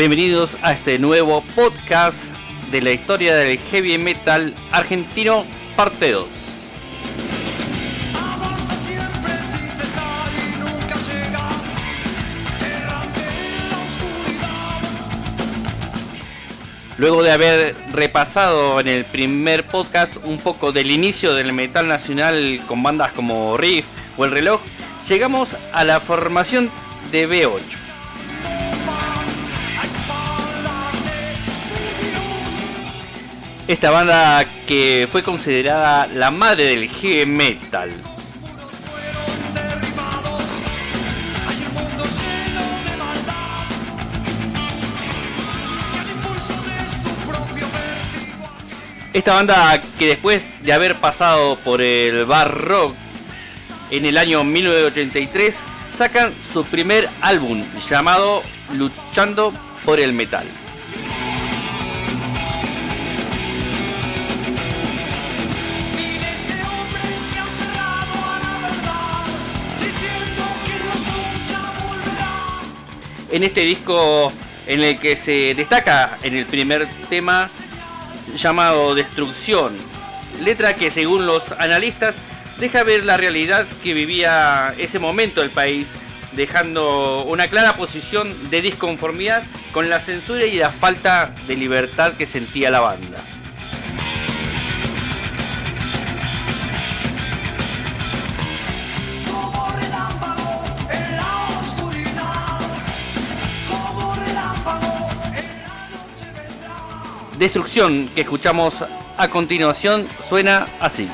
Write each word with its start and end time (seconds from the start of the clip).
Bienvenidos 0.00 0.56
a 0.62 0.72
este 0.72 0.98
nuevo 0.98 1.42
podcast 1.54 2.32
de 2.70 2.80
la 2.80 2.90
historia 2.90 3.34
del 3.34 3.58
heavy 3.58 3.98
metal 3.98 4.54
argentino, 4.72 5.44
parte 5.76 6.12
2. 6.12 6.26
Avanza 8.14 8.76
siempre 8.76 9.30
sin 9.52 9.68
cesar 9.68 10.30
y 10.32 10.58
nunca 10.58 10.96
llega, 11.06 11.50
errante 12.66 13.20
en 13.28 13.68
la 13.68 13.76
oscuridad. 13.76 14.80
Luego 16.96 17.22
de 17.22 17.32
haber 17.32 17.74
repasado 17.92 18.80
en 18.80 18.88
el 18.88 19.04
primer 19.04 19.64
podcast 19.66 20.16
un 20.24 20.38
poco 20.38 20.72
del 20.72 20.90
inicio 20.90 21.34
del 21.34 21.52
metal 21.52 21.86
nacional 21.86 22.58
con 22.66 22.82
bandas 22.82 23.12
como 23.12 23.58
Riff 23.58 23.84
o 24.16 24.24
El 24.24 24.30
Reloj, 24.30 24.62
llegamos 25.06 25.58
a 25.74 25.84
la 25.84 26.00
formación 26.00 26.70
de 27.12 27.28
B8. 27.28 27.89
Esta 33.70 33.92
banda 33.92 34.44
que 34.66 35.08
fue 35.12 35.22
considerada 35.22 36.08
la 36.08 36.32
madre 36.32 36.64
del 36.64 36.88
heavy 36.88 37.24
metal. 37.24 37.94
Esta 49.12 49.34
banda 49.34 49.80
que 50.00 50.06
después 50.08 50.42
de 50.64 50.72
haber 50.72 50.96
pasado 50.96 51.54
por 51.54 51.80
el 51.80 52.24
bar 52.24 52.52
rock 52.52 52.96
en 53.92 54.04
el 54.04 54.18
año 54.18 54.42
1983 54.42 55.56
sacan 55.96 56.34
su 56.42 56.64
primer 56.64 57.08
álbum 57.20 57.62
llamado 57.88 58.42
Luchando 58.72 59.52
por 59.84 60.00
el 60.00 60.12
Metal. 60.12 60.44
En 73.30 73.44
este 73.44 73.60
disco 73.60 74.32
en 74.66 74.80
el 74.80 74.98
que 74.98 75.16
se 75.16 75.54
destaca 75.54 76.18
en 76.22 76.34
el 76.34 76.46
primer 76.46 76.88
tema 77.08 77.48
llamado 78.36 78.94
Destrucción, 78.94 79.72
letra 80.42 80.74
que 80.74 80.90
según 80.90 81.26
los 81.26 81.52
analistas 81.52 82.16
deja 82.58 82.82
ver 82.82 83.04
la 83.04 83.16
realidad 83.16 83.66
que 83.82 83.94
vivía 83.94 84.74
ese 84.78 84.98
momento 84.98 85.42
el 85.42 85.50
país, 85.50 85.88
dejando 86.32 87.24
una 87.24 87.48
clara 87.48 87.74
posición 87.74 88.50
de 88.50 88.62
disconformidad 88.62 89.42
con 89.72 89.88
la 89.88 90.00
censura 90.00 90.44
y 90.46 90.56
la 90.56 90.70
falta 90.70 91.32
de 91.46 91.56
libertad 91.56 92.14
que 92.14 92.26
sentía 92.26 92.70
la 92.70 92.80
banda. 92.80 93.22
Destrucción 107.40 108.06
que 108.14 108.20
escuchamos 108.20 108.84
a 109.16 109.28
continuación 109.28 110.06
suena 110.28 110.66
así. 110.78 111.08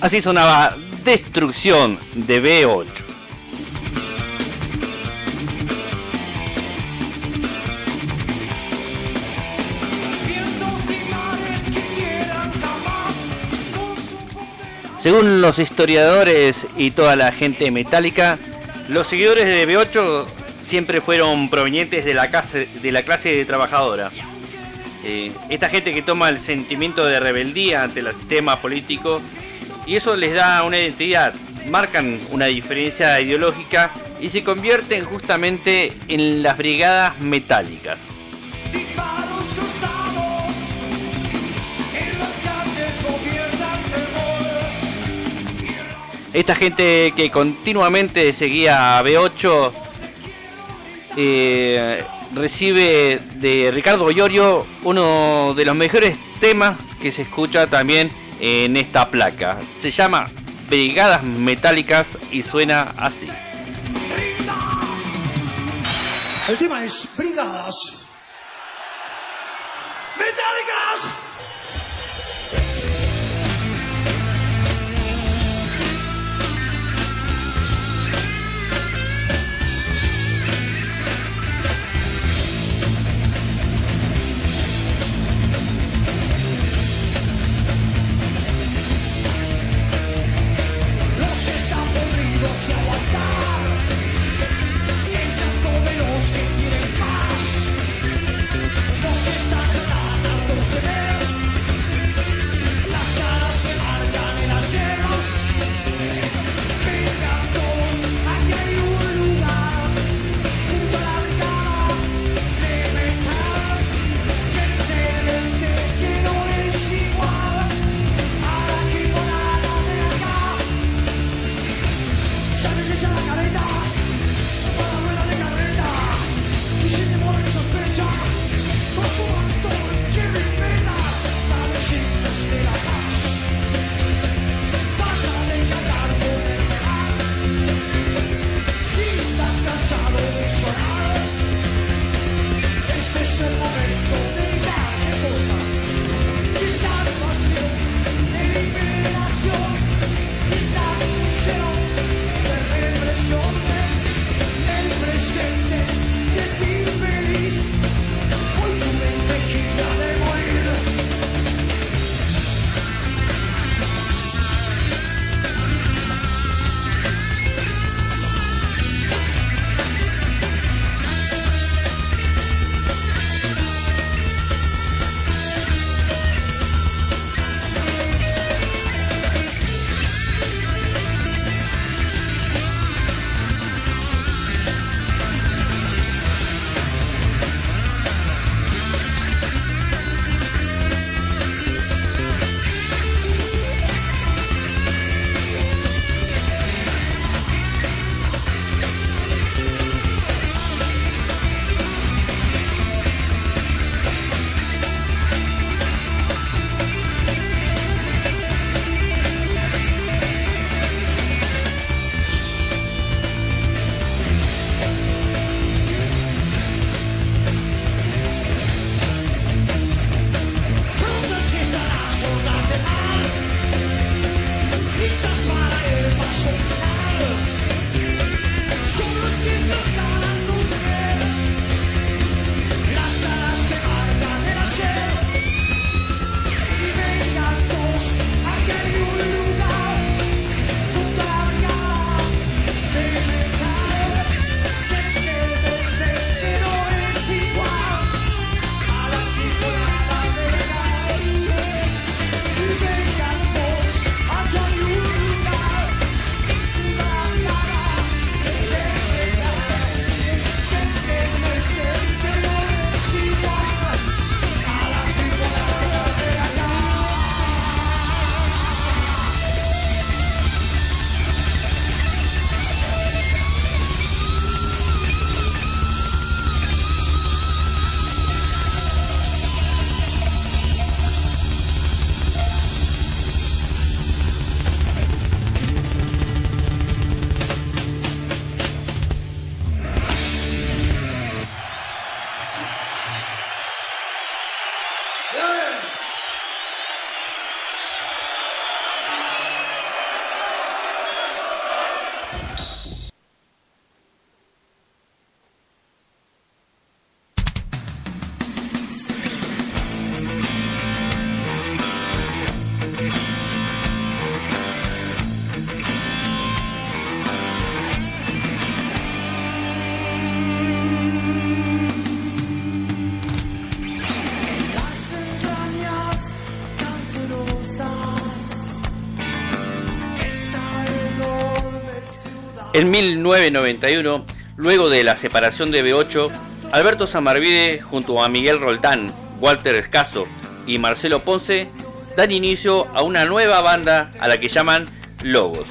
Así 0.00 0.22
sonaba 0.22 0.74
Destrucción 1.04 1.98
de 2.14 2.42
B8. 2.42 2.86
Vientos 10.26 10.70
y 10.88 11.10
mares 11.10 11.60
quisieran 11.66 12.52
jamás 12.52 13.14
con 13.74 13.96
su 13.96 14.16
poder 14.34 15.00
Según 15.00 15.42
los 15.42 15.58
historiadores 15.58 16.66
y 16.78 16.92
toda 16.92 17.14
la 17.16 17.30
gente 17.30 17.70
metálica, 17.70 18.38
los 18.88 19.06
seguidores 19.06 19.44
de 19.44 19.68
B8 19.68 20.24
siempre 20.62 21.02
fueron 21.02 21.50
provenientes 21.50 22.06
de 22.06 22.14
la 22.14 22.30
clase, 22.30 22.66
de 22.80 22.92
la 22.92 23.02
clase 23.02 23.44
trabajadora. 23.44 24.10
Eh, 25.04 25.30
esta 25.50 25.68
gente 25.68 25.92
que 25.92 26.00
toma 26.00 26.30
el 26.30 26.38
sentimiento 26.38 27.04
de 27.04 27.20
rebeldía 27.20 27.82
ante 27.82 28.00
el 28.00 28.12
sistema 28.14 28.60
político 28.62 29.20
y 29.90 29.96
eso 29.96 30.14
les 30.14 30.32
da 30.32 30.62
una 30.62 30.78
identidad, 30.78 31.34
marcan 31.68 32.20
una 32.30 32.46
diferencia 32.46 33.20
ideológica 33.20 33.90
y 34.20 34.28
se 34.28 34.44
convierten 34.44 35.04
justamente 35.04 35.92
en 36.06 36.44
las 36.44 36.56
brigadas 36.56 37.18
metálicas. 37.18 37.98
Esta 46.32 46.54
gente 46.54 47.12
que 47.16 47.28
continuamente 47.32 48.32
seguía 48.32 48.96
a 48.96 49.02
B8 49.02 49.72
eh, 51.16 52.04
recibe 52.36 53.18
de 53.40 53.72
Ricardo 53.72 54.04
Goyorio 54.04 54.64
uno 54.84 55.52
de 55.54 55.64
los 55.64 55.74
mejores 55.74 56.16
temas 56.38 56.78
que 57.02 57.10
se 57.10 57.22
escucha 57.22 57.66
también 57.66 58.19
en 58.40 58.76
esta 58.76 59.08
placa. 59.08 59.58
Se 59.78 59.90
llama 59.90 60.28
Brigadas 60.68 61.22
Metálicas 61.22 62.18
y 62.30 62.42
suena 62.42 62.94
así. 62.96 63.28
El 66.48 66.56
tema 66.56 66.84
es 66.84 67.06
Brigadas 67.16 68.08
Metálicas. 70.18 71.29
En 332.80 332.90
1991, 332.90 334.24
luego 334.56 334.88
de 334.88 335.04
la 335.04 335.14
separación 335.14 335.70
de 335.70 335.84
B8, 335.84 336.32
Alberto 336.72 337.06
Samarvide 337.06 337.78
junto 337.82 338.24
a 338.24 338.30
Miguel 338.30 338.58
Roldán, 338.58 339.12
Walter 339.38 339.74
Escaso 339.74 340.26
y 340.66 340.78
Marcelo 340.78 341.22
Ponce 341.22 341.68
dan 342.16 342.32
inicio 342.32 342.86
a 342.94 343.02
una 343.02 343.26
nueva 343.26 343.60
banda 343.60 344.10
a 344.18 344.28
la 344.28 344.40
que 344.40 344.48
llaman 344.48 344.88
Logos, 345.22 345.68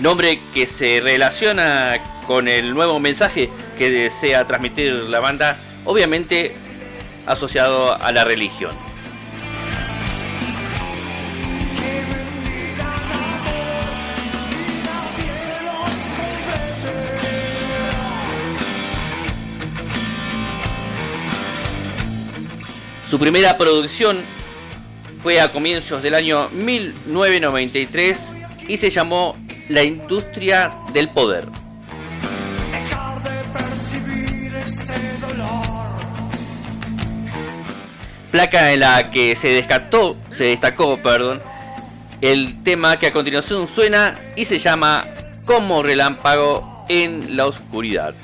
nombre 0.00 0.40
que 0.52 0.66
se 0.66 1.00
relaciona 1.00 2.02
con 2.26 2.48
el 2.48 2.74
nuevo 2.74 2.98
mensaje 2.98 3.48
que 3.78 3.90
desea 3.90 4.44
transmitir 4.44 4.94
la 4.94 5.20
banda, 5.20 5.56
obviamente 5.84 6.56
asociado 7.24 7.94
a 7.94 8.10
la 8.10 8.24
religión. 8.24 8.72
Su 23.12 23.18
primera 23.18 23.58
producción 23.58 24.16
fue 25.18 25.38
a 25.38 25.52
comienzos 25.52 26.02
del 26.02 26.14
año 26.14 26.48
1993 26.48 28.18
y 28.68 28.78
se 28.78 28.88
llamó 28.88 29.36
La 29.68 29.82
industria 29.82 30.72
del 30.94 31.10
poder. 31.10 31.44
Placa 38.30 38.72
en 38.72 38.80
la 38.80 39.10
que 39.10 39.36
se 39.36 39.48
descartó, 39.48 40.16
se 40.34 40.44
destacó, 40.44 40.96
perdón, 41.02 41.42
el 42.22 42.62
tema 42.62 42.98
que 42.98 43.08
a 43.08 43.12
continuación 43.12 43.68
suena 43.68 44.18
y 44.36 44.46
se 44.46 44.58
llama 44.58 45.06
Como 45.44 45.82
relámpago 45.82 46.86
en 46.88 47.36
la 47.36 47.44
oscuridad. 47.44 48.14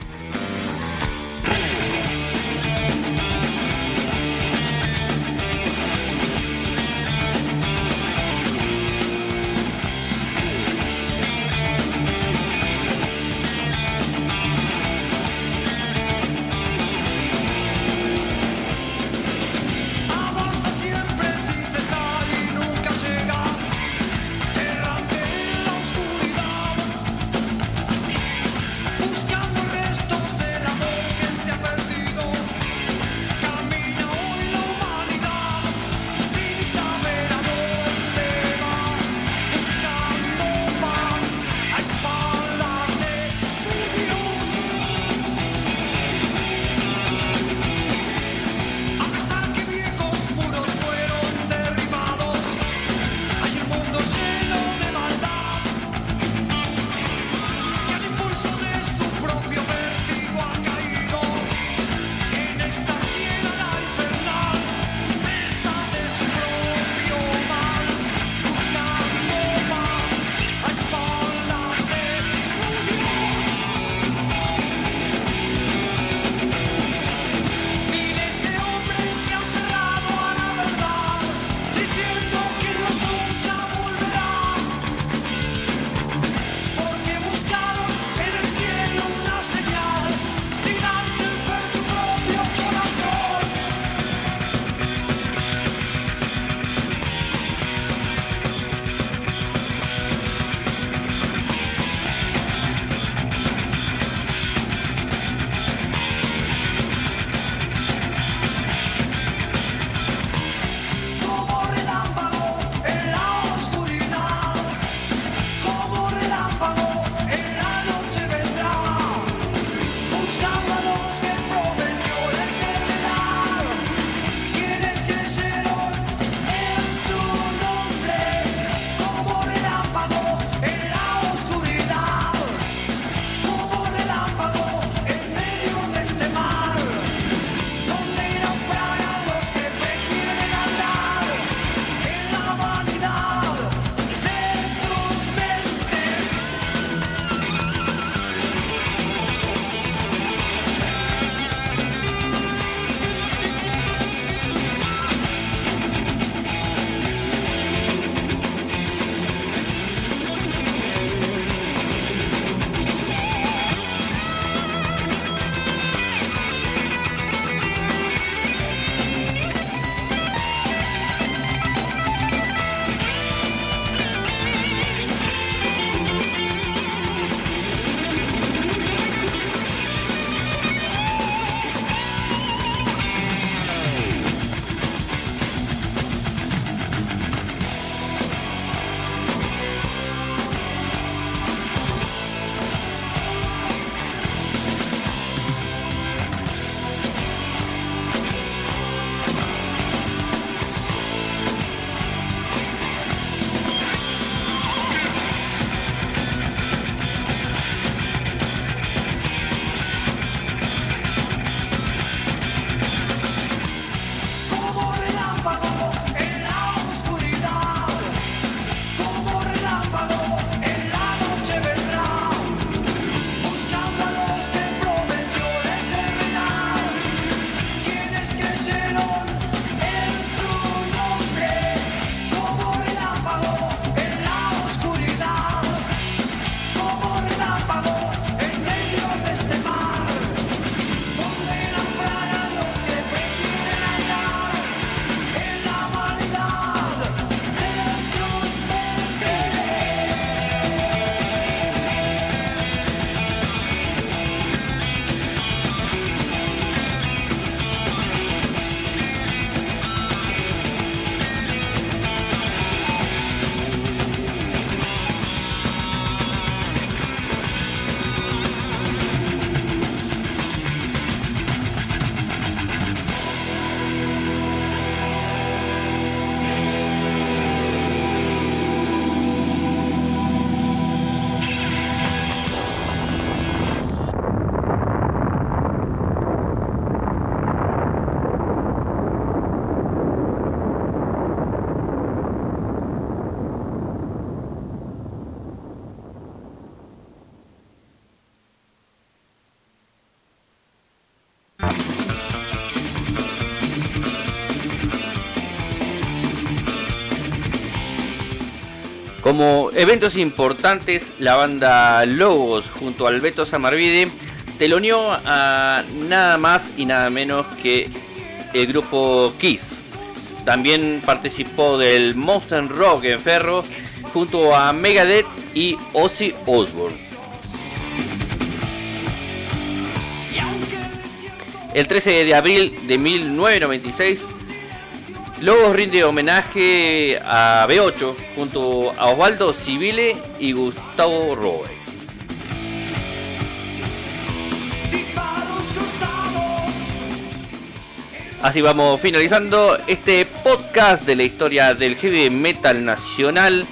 Como 309.38 309.70
eventos 309.70 310.16
importantes, 310.16 311.12
la 311.20 311.36
banda 311.36 312.04
Logos 312.06 312.70
junto 312.70 313.06
al 313.06 313.20
Beto 313.20 313.46
Samarvide 313.46 314.08
teloneó 314.58 315.12
a 315.12 315.84
nada 316.08 316.36
más 316.38 316.72
y 316.76 316.84
nada 316.84 317.08
menos 317.08 317.46
que 317.62 317.88
el 318.52 318.66
grupo 318.66 319.32
Kiss. 319.38 319.80
También 320.44 321.00
participó 321.06 321.78
del 321.78 322.16
Monster 322.16 322.66
Rock 322.66 323.04
en 323.04 323.20
Ferro 323.20 323.62
junto 324.12 324.56
a 324.56 324.72
Megadeth 324.72 325.26
y 325.54 325.76
Ozzy 325.92 326.34
Osbourne. 326.44 326.98
El 331.74 331.86
13 331.86 332.24
de 332.24 332.34
abril 332.34 332.76
de 332.88 332.98
1996 332.98 334.26
Logos 335.40 335.76
rinde 335.76 336.02
homenaje 336.02 337.20
a 337.24 337.64
B8 337.68 338.14
junto 338.34 338.92
a 338.98 339.10
Osvaldo 339.10 339.52
Civile 339.52 340.16
y 340.40 340.50
Gustavo 340.50 341.36
Roe. 341.36 341.78
Así 348.42 348.60
vamos 348.60 349.00
finalizando 349.00 349.78
este 349.86 350.26
podcast 350.26 351.06
de 351.06 351.14
la 351.14 351.22
historia 351.22 351.72
del 351.72 351.94
heavy 351.94 352.30
metal 352.30 352.84
nacional 352.84 353.64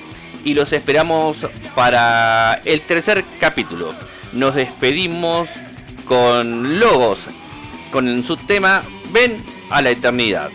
y 0.45 0.55
los 0.55 0.73
esperamos 0.73 1.47
para 1.75 2.61
el 2.65 2.81
tercer 2.81 3.25
capítulo. 3.41 3.93
Nos 4.35 4.55
despedimos 4.55 5.49
con 6.07 6.79
Logos, 6.79 7.27
con 7.91 8.23
su 8.23 8.37
tema 8.37 8.83
Ven 9.13 9.37
a 9.71 9.83
la 9.83 9.91
eternidad. 9.91 10.51